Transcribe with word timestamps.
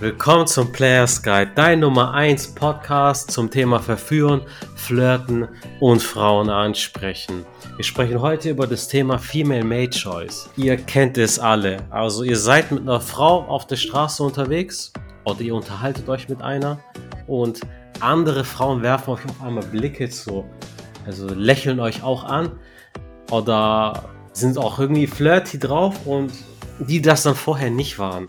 Willkommen 0.00 0.46
zum 0.46 0.70
Players 0.70 1.24
Guide, 1.24 1.50
dein 1.56 1.80
Nummer 1.80 2.14
1 2.14 2.54
Podcast 2.54 3.32
zum 3.32 3.50
Thema 3.50 3.80
Verführen, 3.80 4.42
Flirten 4.76 5.48
und 5.80 6.00
Frauen 6.00 6.50
ansprechen. 6.50 7.44
Wir 7.74 7.84
sprechen 7.84 8.20
heute 8.20 8.50
über 8.50 8.68
das 8.68 8.86
Thema 8.86 9.18
Female 9.18 9.64
Mate 9.64 9.98
Choice. 9.98 10.50
Ihr 10.56 10.76
kennt 10.76 11.18
es 11.18 11.40
alle. 11.40 11.78
Also 11.90 12.22
ihr 12.22 12.36
seid 12.36 12.70
mit 12.70 12.82
einer 12.82 13.00
Frau 13.00 13.42
auf 13.48 13.66
der 13.66 13.74
Straße 13.74 14.22
unterwegs 14.22 14.92
oder 15.24 15.40
ihr 15.40 15.56
unterhaltet 15.56 16.08
euch 16.08 16.28
mit 16.28 16.42
einer 16.42 16.78
und 17.26 17.62
andere 17.98 18.44
Frauen 18.44 18.82
werfen 18.82 19.14
euch 19.14 19.24
auf 19.24 19.42
einmal 19.44 19.64
Blicke 19.64 20.08
zu. 20.08 20.48
Also 21.06 21.26
lächeln 21.26 21.80
euch 21.80 22.04
auch 22.04 22.22
an 22.22 22.52
oder 23.32 24.04
sind 24.32 24.58
auch 24.58 24.78
irgendwie 24.78 25.08
flirty 25.08 25.58
drauf 25.58 26.06
und 26.06 26.30
die 26.78 27.02
das 27.02 27.24
dann 27.24 27.34
vorher 27.34 27.70
nicht 27.70 27.98
waren. 27.98 28.28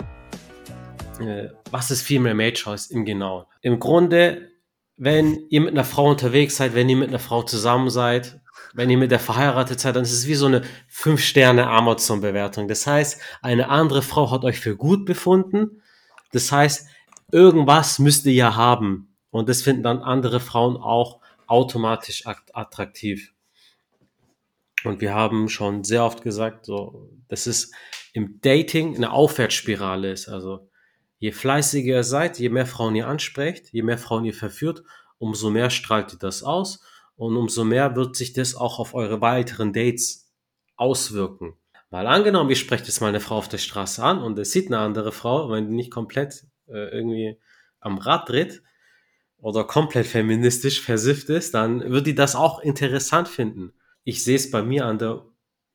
Äh, 1.20 1.50
was 1.72 1.92
ist 1.92 2.02
Female 2.02 2.36
Mate 2.36 2.54
Choice 2.54 2.88
im 2.88 3.06
Genauen? 3.06 3.46
Im 3.62 3.80
Grunde, 3.80 4.50
wenn 4.98 5.46
ihr 5.50 5.62
mit 5.62 5.72
einer 5.72 5.84
Frau 5.84 6.10
unterwegs 6.10 6.58
seid, 6.58 6.76
wenn 6.76 6.90
ihr 6.90 6.98
mit 6.98 7.10
einer 7.10 7.20
Frau 7.20 7.44
zusammen 7.44 7.90
seid, 7.90 8.42
wenn 8.74 8.90
ihr 8.90 8.98
mit 8.98 9.12
der 9.12 9.20
verheiratet 9.20 9.80
seid, 9.80 9.96
dann 9.96 10.04
ist 10.04 10.14
es 10.14 10.28
wie 10.28 10.36
so 10.36 10.46
eine 10.46 10.64
5-Sterne 10.92 11.68
Amazon-Bewertung. 11.68 12.68
Das 12.68 12.86
heißt, 12.86 13.20
eine 13.42 13.70
andere 13.70 14.02
Frau 14.02 14.32
hat 14.32 14.44
euch 14.44 14.60
für 14.60 14.76
gut 14.76 15.06
befunden. 15.06 15.82
Das 16.32 16.52
heißt, 16.52 16.88
irgendwas 17.32 18.00
müsst 18.00 18.26
ihr 18.26 18.34
ja 18.34 18.56
haben. 18.56 19.16
Und 19.32 19.50
das 19.50 19.62
finden 19.62 19.84
dann 19.84 20.00
andere 20.00 20.40
Frauen 20.40 20.78
auch 20.78 21.20
automatisch 21.48 22.26
attraktiv. 22.26 23.34
Und 24.84 25.02
wir 25.02 25.14
haben 25.14 25.50
schon 25.50 25.84
sehr 25.84 26.04
oft 26.06 26.22
gesagt, 26.22 26.66
so, 26.66 27.10
dass 27.28 27.48
es 27.48 27.72
im 28.14 28.40
Dating 28.42 28.96
eine 28.96 29.12
Aufwärtsspirale 29.12 30.12
ist. 30.12 30.30
Also 30.30 30.70
Je 31.20 31.32
fleißiger 31.32 31.98
ihr 31.98 32.04
seid, 32.04 32.40
je 32.40 32.50
mehr 32.50 32.66
Frauen 32.66 32.96
ihr 32.96 33.08
ansprecht, 33.08 33.70
je 33.72 33.84
mehr 33.84 33.98
Frauen 33.98 34.26
ihr 34.26 34.34
verführt, 34.34 34.84
umso 35.18 35.50
mehr 35.50 35.70
strahlt 35.70 36.14
ihr 36.14 36.20
das 36.20 36.44
aus 36.44 36.82
und 37.16 37.36
umso 37.36 37.66
mehr 37.66 37.96
wird 37.96 38.16
sich 38.16 38.34
das 38.34 38.56
auch 38.56 38.80
auf 38.80 38.94
eure 38.94 39.20
weiteren 39.20 39.74
Dates 39.74 40.32
auswirken. 40.78 41.56
Weil 41.90 42.08
angenommen, 42.08 42.50
ihr 42.50 42.56
sprecht 42.56 42.86
jetzt 42.86 43.02
mal 43.02 43.08
eine 43.08 43.20
Frau 43.20 43.38
auf 43.38 43.50
der 43.50 43.58
Straße 43.58 44.02
an 44.02 44.22
und 44.22 44.40
es 44.40 44.52
sieht 44.52 44.68
eine 44.68 44.80
andere 44.80 45.12
Frau, 45.12 45.50
wenn 45.50 45.68
die 45.68 45.76
nicht 45.76 45.92
komplett 45.92 46.46
äh, 46.68 46.96
irgendwie 46.96 47.38
am 47.82 47.98
Rad 47.98 48.30
dreht 48.30 48.62
oder 49.40 49.66
komplett 49.66 50.06
feministisch 50.06 50.82
versifft 50.82 51.30
ist, 51.30 51.54
dann 51.54 51.92
wird 51.92 52.08
die 52.08 52.16
das 52.16 52.36
auch 52.36 52.60
interessant 52.60 53.28
finden. 53.28 53.74
Ich 54.04 54.24
sehe 54.24 54.36
es 54.36 54.52
bei 54.52 54.62
mir 54.62 54.86
an 54.86 55.00
der 55.00 55.26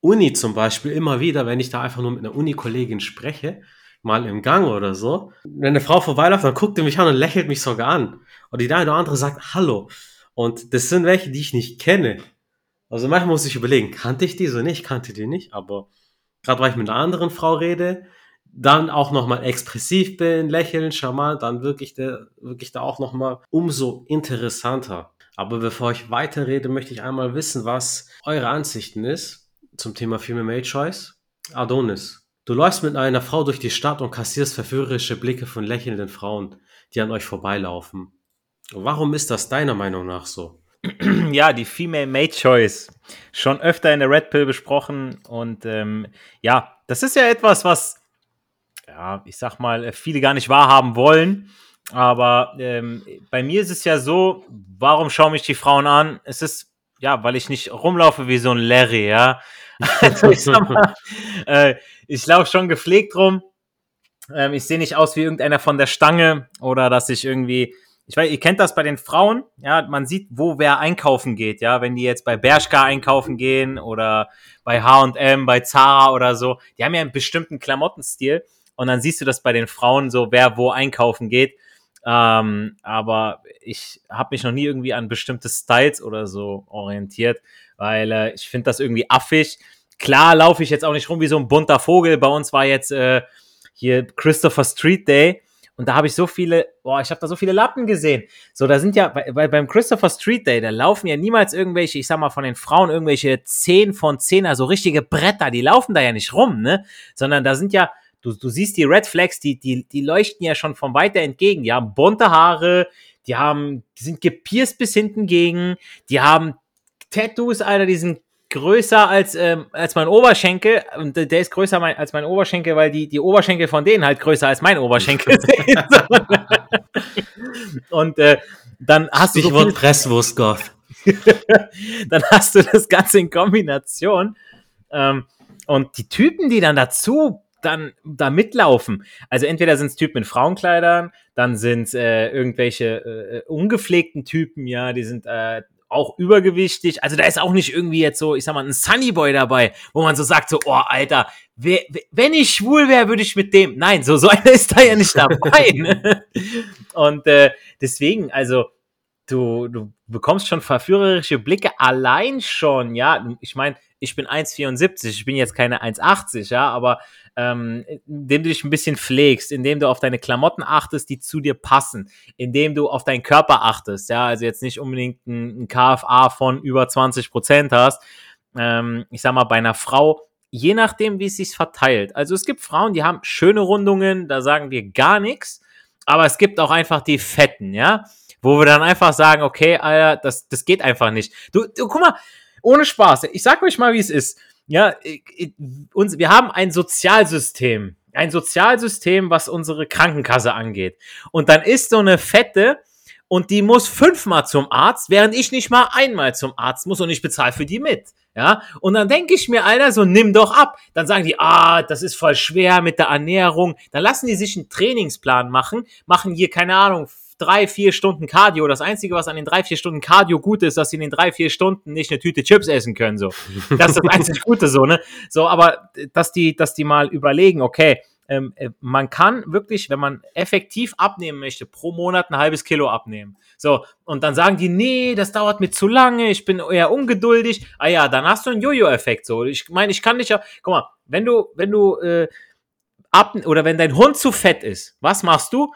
Uni 0.00 0.33
zum 0.33 0.55
Beispiel 0.55 0.92
immer 0.92 1.20
wieder, 1.20 1.47
wenn 1.47 1.61
ich 1.61 1.70
da 1.70 1.83
einfach 1.83 2.03
nur 2.03 2.12
mit 2.12 2.20
einer 2.20 2.34
Uni-Kollegin 2.34 3.00
spreche, 3.00 3.62
mal 4.05 4.27
im 4.27 4.42
Gang 4.42 4.66
oder 4.66 4.94
so. 4.94 5.33
Wenn 5.44 5.69
eine 5.69 5.80
Frau 5.80 6.00
vorbeiläuft, 6.00 6.44
dann 6.44 6.55
guckt 6.55 6.78
die 6.78 6.83
mich 6.83 6.98
an 6.98 7.08
und 7.08 7.16
lächelt 7.16 7.48
mich 7.48 7.60
sogar 7.60 7.88
an. 7.88 8.20
Und 8.50 8.60
die 8.60 8.72
eine 8.72 8.91
oder 8.91 8.98
andere 8.98 9.16
sagt 9.16 9.55
Hallo. 9.55 9.88
Und 10.34 10.74
das 10.74 10.88
sind 10.88 11.05
welche, 11.05 11.30
die 11.30 11.41
ich 11.41 11.55
nicht 11.55 11.80
kenne. 11.80 12.19
Also 12.88 13.08
manchmal 13.08 13.30
muss 13.30 13.47
ich 13.47 13.56
überlegen, 13.56 13.91
kannte 13.91 14.25
ich 14.25 14.36
die 14.36 14.47
so 14.47 14.62
nicht, 14.62 14.84
kannte 14.84 15.12
die 15.12 15.27
nicht, 15.27 15.52
aber 15.52 15.88
gerade 16.42 16.60
weil 16.60 16.70
ich 16.70 16.77
mit 16.77 16.88
einer 16.88 16.98
anderen 16.98 17.30
Frau 17.30 17.55
rede, 17.55 18.06
dann 18.44 18.88
auch 18.88 19.10
nochmal 19.10 19.42
expressiv 19.42 20.16
bin, 20.16 20.48
lächeln, 20.48 20.92
charmant, 20.92 21.42
dann 21.42 21.62
wirklich 21.62 21.94
da, 21.94 22.27
wirklich 22.41 22.70
da 22.70 22.80
auch 22.80 23.00
nochmal 23.00 23.38
umso 23.50 24.05
interessanter. 24.08 25.12
Aber 25.36 25.58
bevor 25.58 25.91
ich 25.91 26.10
weiterrede, 26.10 26.69
möchte 26.69 26.92
ich 26.92 27.02
einmal 27.02 27.34
wissen, 27.34 27.64
was 27.64 28.08
eure 28.25 28.48
Ansichten 28.48 29.05
ist 29.05 29.50
zum 29.77 29.94
Thema 29.94 30.19
Female 30.19 30.44
Male 30.44 30.62
Choice. 30.62 31.19
Adonis, 31.52 32.23
Du 32.45 32.53
läufst 32.53 32.83
mit 32.83 32.95
einer 32.95 33.22
Frau 33.22 33.43
durch 33.43 33.59
die 33.59 33.71
Stadt 33.71 34.03
und 34.03 34.10
kassierst 34.10 34.55
verführerische 34.55 35.16
Blicke 35.16 35.47
von 35.47 35.65
lächelnden 35.65 36.09
Frauen, 36.09 36.56
die 36.94 37.00
an 37.00 37.10
euch 37.10 37.25
vorbeilaufen. 37.25 38.12
Warum 38.72 39.15
ist 39.15 39.31
das 39.31 39.49
deiner 39.49 39.75
Meinung 39.75 40.06
nach 40.06 40.27
so? 40.27 40.62
Ja, 41.33 41.53
die 41.53 41.65
Female 41.65 42.06
Mate 42.06 42.37
Choice. 42.37 42.93
Schon 43.33 43.60
öfter 43.60 43.93
in 43.94 44.00
der 44.00 44.10
Red 44.10 44.31
Pill 44.31 44.44
besprochen. 44.44 45.21
Und 45.27 45.65
ähm, 45.65 46.06
ja, 46.43 46.77
das 46.87 47.03
ist 47.03 47.16
ja 47.16 47.28
etwas, 47.28 47.65
was, 47.65 47.97
ja, 48.87 49.22
ich 49.25 49.38
sag 49.38 49.59
mal, 49.59 49.93
viele 49.93 50.21
gar 50.21 50.34
nicht 50.34 50.50
wahrhaben 50.50 50.97
wollen. 50.97 51.50
Aber 51.93 52.54
ähm, 52.59 53.03
bei 53.31 53.43
mir 53.43 53.62
ist 53.62 53.71
es 53.71 53.84
ja 53.84 53.99
so, 53.99 54.44
warum 54.78 55.09
schauen 55.09 55.33
mich 55.33 55.43
die 55.43 55.54
Frauen 55.54 55.87
an? 55.87 56.21
Es 56.25 56.43
ist, 56.43 56.73
ja, 57.04 57.22
weil 57.22 57.37
ich 57.37 57.50
nicht 57.50 57.70
rumlaufe 57.70 58.28
wie 58.28 58.38
so 58.38 58.50
ein 58.50 58.56
Larry, 58.56 59.06
ja. 59.06 59.42
Also 60.00 60.31
ich, 60.31 60.47
äh, 61.47 61.75
ich 62.09 62.26
laufe 62.26 62.50
schon 62.50 62.66
gepflegt 62.66 63.15
rum. 63.15 63.42
Ähm, 64.34 64.54
ich 64.54 64.65
sehe 64.65 64.78
nicht 64.78 64.97
aus 64.97 65.15
wie 65.15 65.20
irgendeiner 65.20 65.59
von 65.59 65.76
der 65.76 65.87
Stange 65.87 66.48
oder 66.62 66.88
dass 66.88 67.10
ich 67.10 67.26
irgendwie, 67.26 67.75
ich 68.06 68.16
weiß, 68.16 68.31
ihr 68.31 68.41
kennt 68.41 68.59
das 68.59 68.75
bei 68.75 68.82
den 68.82 68.97
Frauen, 68.97 69.44
ja, 69.59 69.82
man 69.82 70.06
sieht, 70.06 70.28
wo 70.31 70.59
wer 70.59 70.78
einkaufen 70.78 71.37
geht, 71.37 71.60
ja, 71.60 71.82
wenn 71.82 71.94
die 71.94 72.04
jetzt 72.04 72.25
bei 72.25 72.38
Bershka 72.38 72.82
einkaufen 72.82 73.36
gehen 73.36 73.78
oder 73.78 74.31
bei 74.65 74.82
H&M, 74.82 75.44
bei 75.44 75.60
Zara 75.60 76.10
oder 76.10 76.34
so, 76.34 76.59
die 76.78 76.84
haben 76.84 76.94
ja 76.94 77.03
einen 77.03 77.12
bestimmten 77.12 77.59
Klamottenstil 77.59 78.44
und 78.76 78.86
dann 78.86 79.03
siehst 79.03 79.21
du 79.21 79.26
das 79.26 79.42
bei 79.42 79.53
den 79.53 79.66
Frauen 79.66 80.10
so, 80.10 80.32
wer 80.32 80.56
wo 80.56 80.71
einkaufen 80.71 81.28
geht. 81.28 81.59
Ähm, 82.06 82.76
aber 82.82 83.42
ich 83.60 84.00
habe 84.10 84.28
mich 84.32 84.42
noch 84.42 84.53
nie 84.53 84.65
irgendwie 84.65 84.92
an 84.92 85.09
bestimmte 85.09 85.48
Styles 85.48 86.03
oder 86.03 86.26
so 86.26 86.65
orientiert 86.69 87.41
weil 87.76 88.12
äh, 88.12 88.34
ich 88.34 88.48
finde 88.48 88.65
das 88.65 88.81
irgendwie 88.81 89.09
affig. 89.10 89.59
Klar 89.98 90.34
laufe 90.34 90.62
ich 90.62 90.70
jetzt 90.70 90.84
auch 90.84 90.92
nicht 90.92 91.09
rum 91.09 91.20
wie 91.20 91.26
so 91.26 91.38
ein 91.38 91.48
bunter 91.48 91.78
Vogel. 91.78 92.19
Bei 92.19 92.28
uns 92.28 92.53
war 92.53 92.65
jetzt 92.65 92.92
äh, 92.92 93.22
hier 93.75 94.06
Christopher 94.06 94.65
Street 94.65 95.06
Day 95.09 95.42
und 95.76 95.88
da 95.88 95.94
habe 95.94 96.06
ich 96.06 96.15
so 96.15 96.26
viele, 96.26 96.69
boah, 96.82 97.00
ich 97.00 97.10
habe 97.10 97.20
da 97.20 97.26
so 97.26 97.34
viele 97.34 97.53
Lappen 97.53 97.87
gesehen. 97.87 98.25
So, 98.53 98.66
da 98.66 98.78
sind 98.78 98.94
ja, 98.94 99.12
weil 99.28 99.48
beim 99.48 99.66
Christopher 99.66 100.09
Street 100.09 100.47
Day, 100.47 100.60
da 100.60 100.71
laufen 100.71 101.09
ja 101.09 101.16
niemals 101.16 101.53
irgendwelche, 101.53 101.98
ich 101.98 102.06
sag 102.06 102.19
mal 102.19 102.31
von 102.31 102.44
den 102.44 102.54
Frauen, 102.54 102.91
irgendwelche 102.91 103.42
10 103.42 103.92
von 103.92 104.21
10, 104.21 104.47
also 104.47 104.66
richtige 104.66 105.03
Bretter, 105.03 105.50
die 105.50 105.62
laufen 105.62 105.94
da 105.94 106.00
ja 106.00 106.12
nicht 106.12 106.32
rum, 106.32 106.60
ne? 106.60 106.84
Sondern 107.16 107.42
da 107.42 107.56
sind 107.56 107.72
ja, 107.72 107.91
du, 108.24 108.32
du 108.32 108.48
siehst 108.48 108.76
die 108.76 108.84
Red 108.84 109.06
Flags, 109.06 109.38
die, 109.38 109.58
die, 109.60 109.86
die 109.86 110.00
leuchten 110.00 110.44
ja 110.44 110.54
schon 110.54 110.74
von 110.74 110.94
weiter 110.94 111.20
entgegen. 111.20 111.62
Die 111.62 111.72
haben 111.72 111.94
bunte 111.94 112.30
Haare, 112.30 112.88
die 113.26 113.36
haben, 113.36 113.84
die 113.98 114.04
sind 114.04 114.20
gepierst 114.20 114.78
bis 114.78 114.94
hinten 114.94 115.26
gegen, 115.26 115.76
die 116.08 116.20
haben 116.20 116.54
Tattoos, 117.10 117.60
Alter, 117.60 117.86
die 117.86 117.96
sind 117.96 118.20
größer 118.50 119.08
als, 119.08 119.34
ähm, 119.34 119.66
als 119.72 119.94
mein 119.94 120.08
Oberschenkel. 120.08 120.82
Und 120.96 121.16
der 121.16 121.40
ist 121.40 121.50
größer 121.50 121.78
mein, 121.80 121.96
als 121.96 122.12
mein 122.12 122.24
Oberschenkel, 122.24 122.74
weil 122.76 122.90
die, 122.90 123.08
die 123.08 123.20
Oberschenkel 123.20 123.68
von 123.68 123.84
denen 123.84 124.04
halt 124.04 124.20
größer 124.20 124.48
als 124.48 124.62
mein 124.62 124.78
Oberschenkel 124.78 125.38
sind. 125.41 125.84
und 127.91 128.18
äh, 128.18 128.38
dann 128.80 129.08
hast 129.12 129.30
Stichwort 129.30 129.66
du. 129.66 129.70
So 129.70 129.76
Presswurstgott. 129.76 130.72
dann 132.08 132.22
hast 132.30 132.54
du 132.54 132.62
das 132.62 132.88
Ganze 132.88 133.18
in 133.18 133.30
Kombination. 133.30 134.36
Ähm, 134.91 135.26
und 135.66 135.98
die 135.98 136.08
Typen, 136.08 136.48
die 136.48 136.60
dann 136.60 136.76
dazu 136.76 137.44
dann 137.64 137.92
da 138.04 138.30
mitlaufen. 138.30 139.04
Also 139.28 139.47
entweder 139.47 139.76
sind 139.76 139.88
es 139.88 139.97
Typen 139.97 140.19
in 140.19 140.25
Frauenkleidern, 140.25 141.12
dann 141.34 141.56
sind 141.56 141.82
es 141.82 141.94
äh, 141.94 142.28
irgendwelche 142.28 142.86
äh, 142.86 143.42
ungepflegten 143.48 144.25
Typen, 144.25 144.66
ja, 144.66 144.92
die 144.92 145.04
sind 145.04 145.26
äh, 145.26 145.62
auch 145.88 146.19
übergewichtig. 146.19 147.03
Also 147.03 147.16
da 147.16 147.24
ist 147.24 147.41
auch 147.41 147.53
nicht 147.53 147.72
irgendwie 147.72 148.00
jetzt 148.00 148.19
so, 148.19 148.34
ich 148.34 148.44
sag 148.44 148.54
mal, 148.54 148.64
ein 148.64 148.72
Sunnyboy 148.72 149.32
dabei, 149.32 149.72
wo 149.92 150.03
man 150.03 150.16
so 150.16 150.22
sagt, 150.22 150.50
so, 150.50 150.58
oh, 150.66 150.72
Alter, 150.72 151.28
wer, 151.56 151.80
wenn 152.10 152.32
ich 152.32 152.50
schwul 152.50 152.88
wäre, 152.88 153.08
würde 153.08 153.22
ich 153.22 153.36
mit 153.36 153.54
dem. 153.54 153.78
Nein, 153.78 154.03
so, 154.03 154.16
so 154.16 154.28
einer 154.30 154.50
ist 154.50 154.76
da 154.76 154.82
ja 154.82 154.97
nicht 154.97 155.16
dabei. 155.16 155.70
Ne? 155.74 156.24
Und 156.94 157.26
äh, 157.26 157.50
deswegen, 157.80 158.30
also, 158.30 158.66
du, 159.26 159.68
du 159.68 159.92
bekommst 160.06 160.48
schon 160.48 160.60
verführerische 160.60 161.38
Blicke 161.38 161.71
allein 161.78 162.41
schon, 162.41 162.94
ja. 162.94 163.26
Ich 163.41 163.54
meine, 163.54 163.76
ich 163.98 164.16
bin 164.16 164.26
1,74, 164.26 165.09
ich 165.09 165.24
bin 165.24 165.36
jetzt 165.36 165.54
keine 165.54 165.82
1,80, 165.82 166.50
ja, 166.50 166.68
aber 166.68 166.98
ähm, 167.36 167.84
indem 168.06 168.42
du 168.42 168.48
dich 168.48 168.62
ein 168.65 168.71
bisschen 168.71 168.97
pflegst, 168.97 169.50
indem 169.50 169.80
du 169.80 169.88
auf 169.88 169.98
deine 169.98 170.18
Klamotten 170.18 170.62
achtest, 170.62 171.09
die 171.09 171.18
zu 171.18 171.41
dir 171.41 171.54
passen, 171.54 172.10
indem 172.36 172.74
du 172.74 172.88
auf 172.88 173.04
deinen 173.04 173.22
Körper 173.22 173.62
achtest, 173.62 174.10
ja, 174.10 174.26
also 174.26 174.44
jetzt 174.44 174.62
nicht 174.62 174.78
unbedingt 174.78 175.27
ein, 175.27 175.62
ein 175.62 175.68
KFA 175.68 176.30
von 176.30 176.62
über 176.62 176.86
20 176.86 177.30
Prozent 177.30 177.72
hast. 177.72 178.03
Ähm, 178.56 179.06
ich 179.10 179.22
sag 179.22 179.32
mal, 179.32 179.44
bei 179.44 179.56
einer 179.56 179.74
Frau, 179.74 180.20
je 180.50 180.74
nachdem, 180.74 181.18
wie 181.18 181.27
es 181.27 181.36
sich 181.36 181.56
verteilt. 181.56 182.15
Also 182.15 182.34
es 182.34 182.44
gibt 182.44 182.60
Frauen, 182.60 182.92
die 182.92 183.03
haben 183.03 183.18
schöne 183.22 183.60
Rundungen, 183.60 184.28
da 184.28 184.41
sagen 184.41 184.70
wir 184.70 184.91
gar 184.92 185.18
nichts, 185.18 185.64
aber 186.06 186.27
es 186.27 186.39
gibt 186.39 186.60
auch 186.60 186.71
einfach 186.71 187.03
die 187.03 187.18
Fetten, 187.18 187.74
ja, 187.74 188.04
wo 188.42 188.59
wir 188.59 188.66
dann 188.66 188.83
einfach 188.83 189.12
sagen, 189.12 189.42
okay, 189.42 189.78
Alter, 189.78 190.21
das, 190.22 190.48
das 190.48 190.65
geht 190.65 190.83
einfach 190.83 191.10
nicht. 191.10 191.33
Du, 191.53 191.66
du 191.66 191.89
guck 191.89 192.01
mal, 192.01 192.16
ohne 192.62 192.84
Spaß, 192.84 193.24
ich 193.33 193.42
sag 193.42 193.62
euch 193.62 193.78
mal, 193.78 193.92
wie 193.92 193.98
es 193.98 194.10
ist 194.10 194.39
ja, 194.66 194.95
uns, 195.92 196.18
wir 196.18 196.30
haben 196.30 196.51
ein 196.51 196.71
Sozialsystem, 196.71 197.97
ein 198.12 198.30
Sozialsystem, 198.30 199.30
was 199.30 199.48
unsere 199.48 199.86
Krankenkasse 199.86 200.54
angeht. 200.54 200.98
Und 201.33 201.48
dann 201.48 201.62
ist 201.62 201.91
so 201.91 201.98
eine 201.98 202.18
Fette 202.18 202.78
und 203.28 203.50
die 203.50 203.62
muss 203.62 203.88
fünfmal 203.88 204.47
zum 204.47 204.71
Arzt, 204.71 205.10
während 205.10 205.34
ich 205.34 205.53
nicht 205.53 205.71
mal 205.71 205.88
einmal 205.92 206.34
zum 206.34 206.53
Arzt 206.56 206.86
muss 206.86 207.00
und 207.00 207.10
ich 207.10 207.22
bezahle 207.22 207.53
für 207.53 207.66
die 207.66 207.80
mit. 207.80 208.09
Ja, 208.36 208.62
und 208.80 208.94
dann 208.94 209.06
denke 209.06 209.32
ich 209.32 209.48
mir, 209.48 209.65
Alter, 209.65 209.92
so 209.92 210.04
nimm 210.04 210.32
doch 210.32 210.53
ab. 210.56 210.76
Dann 210.92 211.06
sagen 211.06 211.24
die, 211.24 211.38
ah, 211.38 211.82
das 211.82 212.03
ist 212.03 212.16
voll 212.16 212.34
schwer 212.34 212.82
mit 212.82 212.98
der 212.98 213.06
Ernährung. 213.06 213.76
Dann 213.92 214.03
lassen 214.03 214.26
die 214.26 214.34
sich 214.34 214.56
einen 214.56 214.68
Trainingsplan 214.68 215.50
machen, 215.50 215.86
machen 216.06 216.34
hier, 216.34 216.50
keine 216.50 216.74
Ahnung, 216.74 217.09
drei, 217.38 217.68
vier 217.68 217.92
Stunden 217.92 218.26
Cardio. 218.26 218.66
Das 218.66 218.80
Einzige, 218.80 219.15
was 219.15 219.28
an 219.28 219.36
den 219.36 219.44
drei, 219.44 219.62
vier 219.62 219.77
Stunden 219.77 220.00
Cardio 220.00 220.41
gut 220.41 220.62
ist, 220.62 220.77
dass 220.77 220.91
sie 220.91 220.97
in 220.97 221.03
den 221.03 221.10
drei, 221.10 221.30
vier 221.30 221.50
Stunden 221.50 221.92
nicht 221.92 222.10
eine 222.10 222.18
Tüte 222.18 222.42
Chips 222.42 222.68
essen 222.68 222.94
können. 222.94 223.18
So. 223.18 223.30
Das 223.78 223.91
ist 223.91 224.00
das 224.03 224.09
einzige 224.09 224.41
Gute 224.41 224.68
so, 224.68 224.84
ne? 224.84 225.00
So, 225.28 225.48
aber 225.48 225.91
dass 226.12 226.32
die, 226.32 226.56
dass 226.56 226.74
die 226.74 226.84
mal 226.84 227.09
überlegen, 227.09 227.62
okay, 227.62 228.00
ähm, 228.28 228.53
äh, 228.56 228.71
man 228.80 229.10
kann 229.10 229.44
wirklich, 229.47 229.91
wenn 229.91 229.98
man 229.98 230.22
effektiv 230.34 230.94
abnehmen 230.97 231.38
möchte, 231.38 231.66
pro 231.66 231.92
Monat 231.92 232.30
ein 232.30 232.38
halbes 232.38 232.65
Kilo 232.65 232.88
abnehmen. 232.88 233.36
So, 233.56 233.84
und 234.04 234.22
dann 234.22 234.34
sagen 234.34 234.56
die, 234.56 234.68
nee, 234.68 235.15
das 235.15 235.32
dauert 235.32 235.60
mir 235.60 235.71
zu 235.71 235.88
lange, 235.88 236.30
ich 236.30 236.44
bin 236.44 236.59
eher 236.59 236.91
ungeduldig. 236.91 237.66
Ah 237.78 237.88
ja, 237.88 238.09
dann 238.09 238.24
hast 238.24 238.47
du 238.47 238.50
einen 238.50 238.62
Jojo-Effekt. 238.62 239.26
So, 239.26 239.44
ich 239.44 239.68
meine, 239.68 239.92
ich 239.92 240.03
kann 240.03 240.18
dich 240.18 240.30
ja, 240.30 240.42
guck 240.62 240.72
mal, 240.72 240.88
wenn 241.06 241.24
du, 241.24 241.48
wenn 241.54 241.71
du 241.71 241.97
äh, 241.98 242.28
ab 243.10 243.34
oder 243.44 243.65
wenn 243.65 243.78
dein 243.78 243.97
Hund 243.97 244.16
zu 244.16 244.32
fett 244.32 244.65
ist, 244.65 244.97
was 245.00 245.22
machst 245.22 245.53
du? 245.53 245.72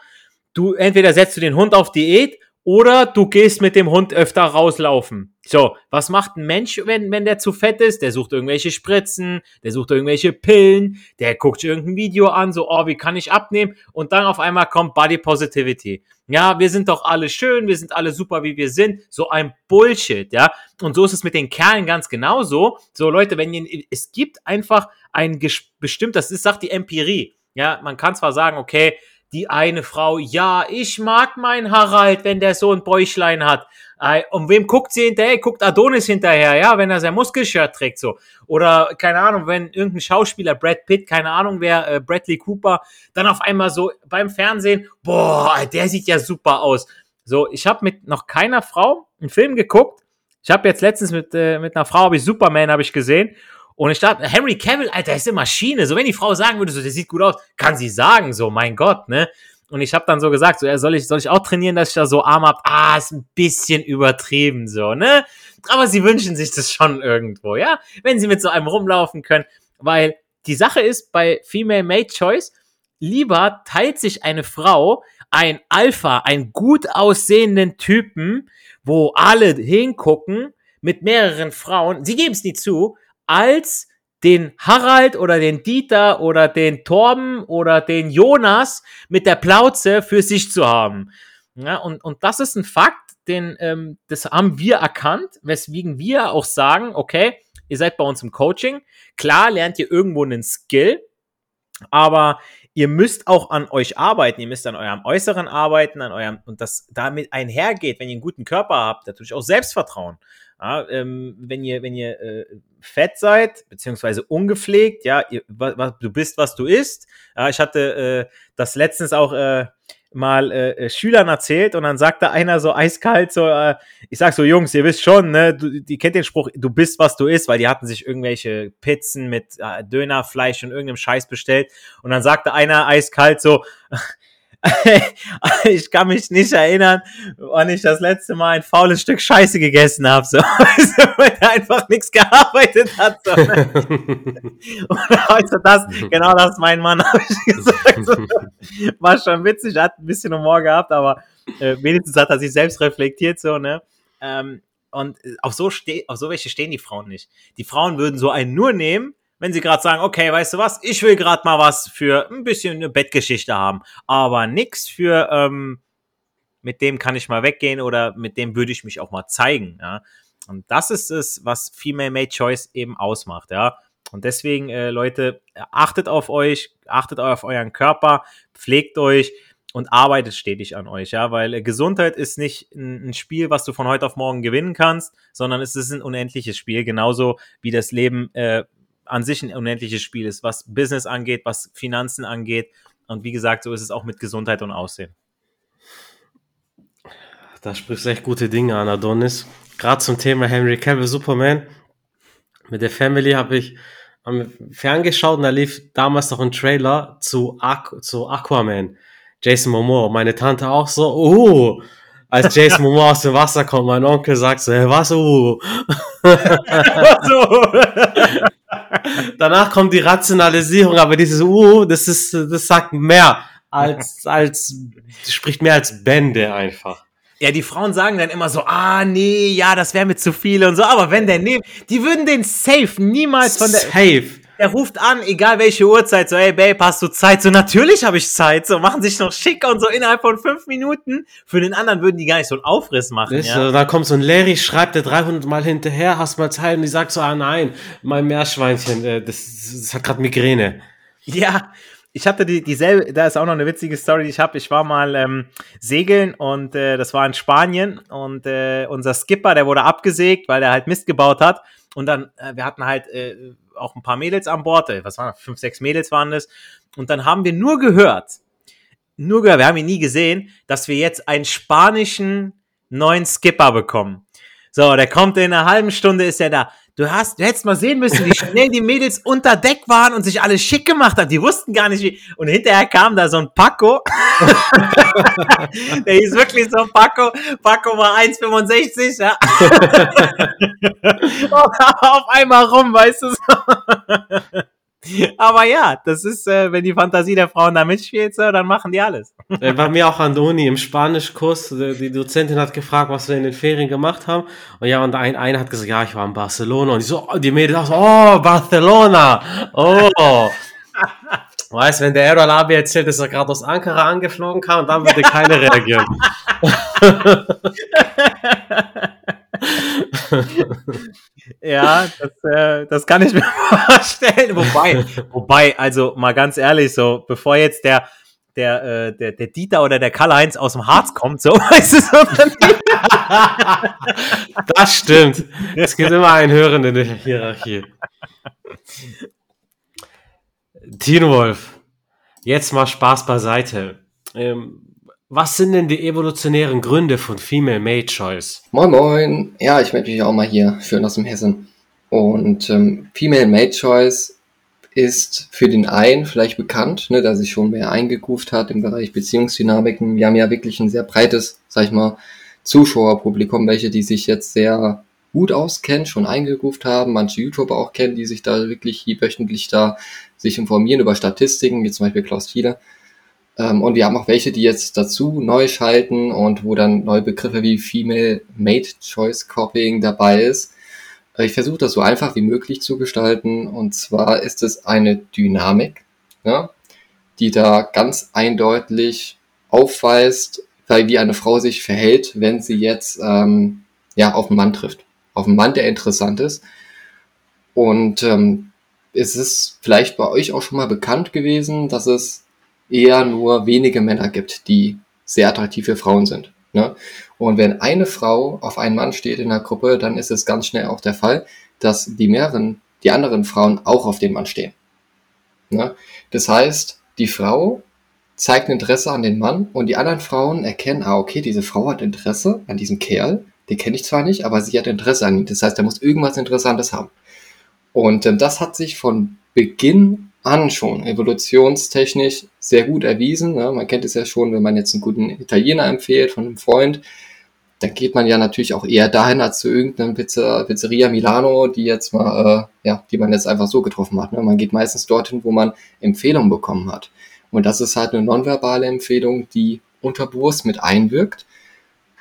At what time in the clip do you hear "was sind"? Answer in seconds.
345.27-345.73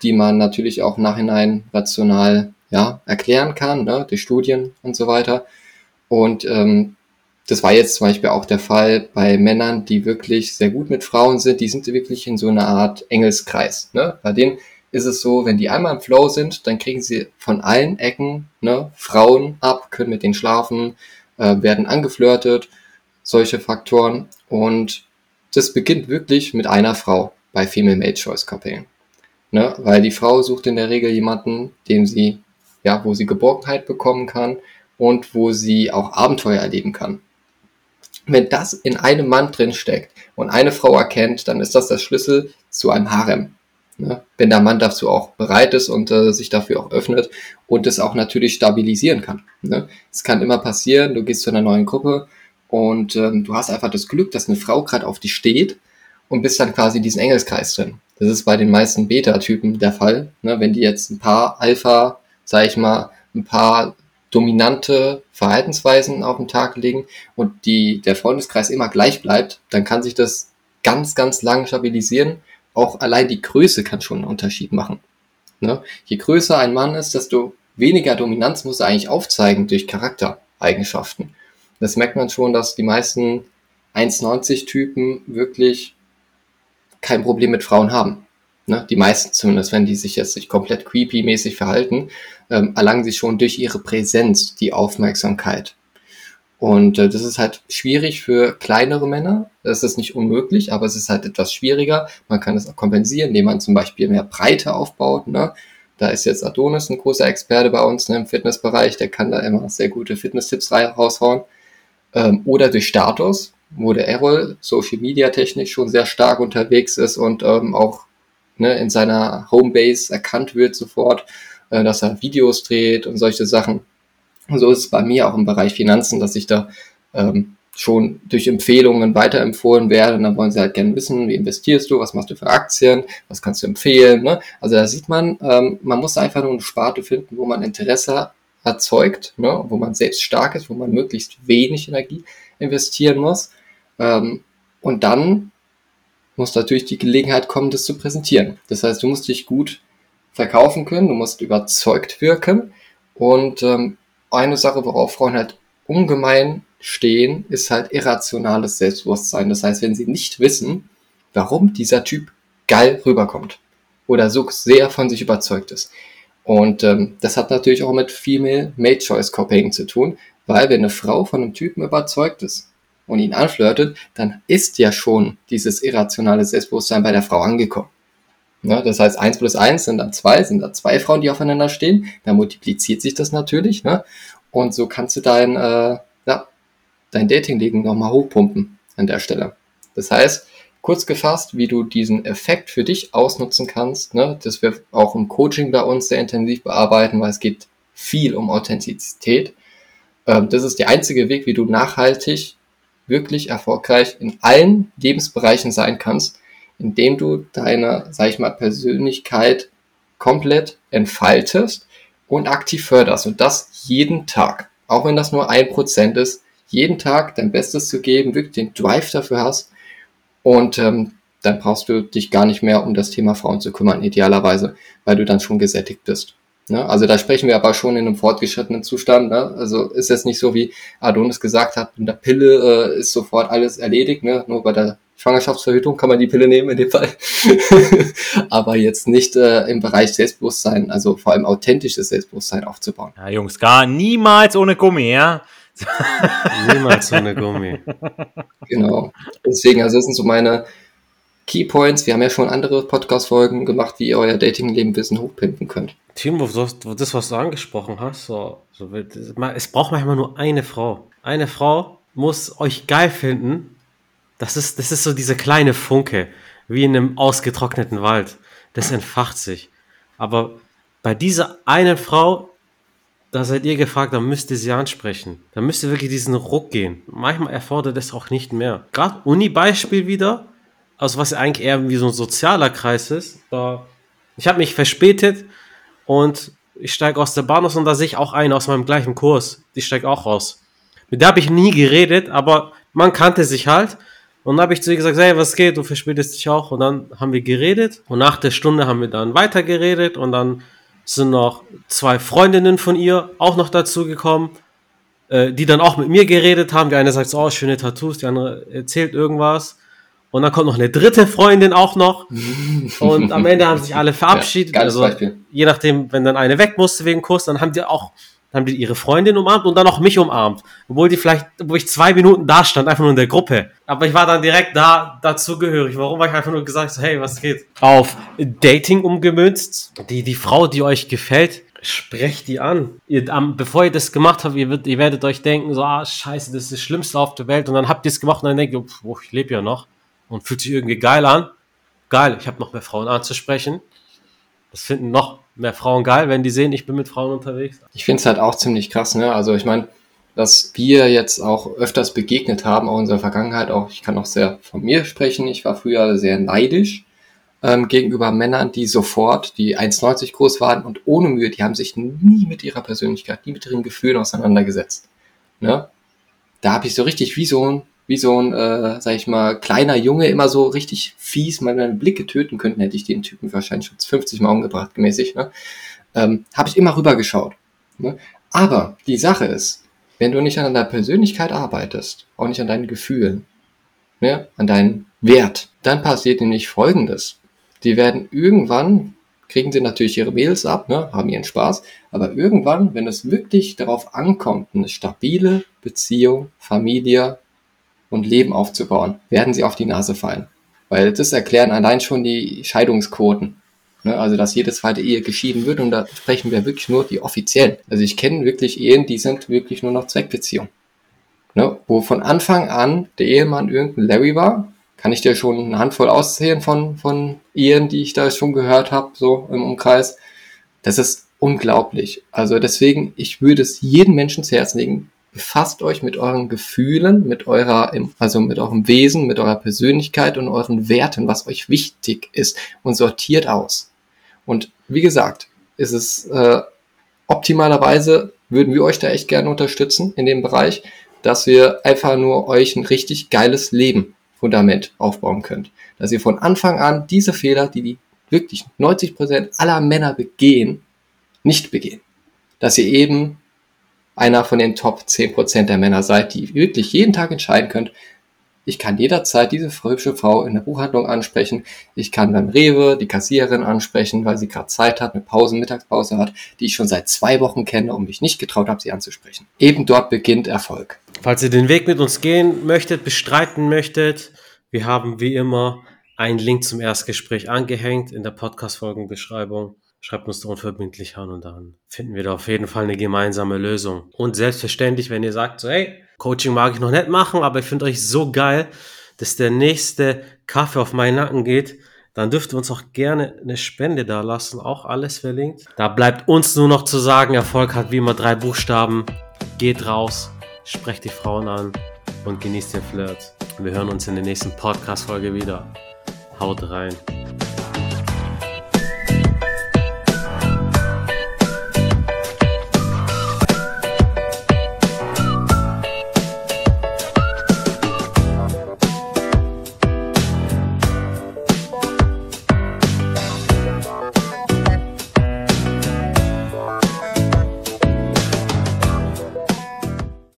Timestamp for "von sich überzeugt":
164.90-165.72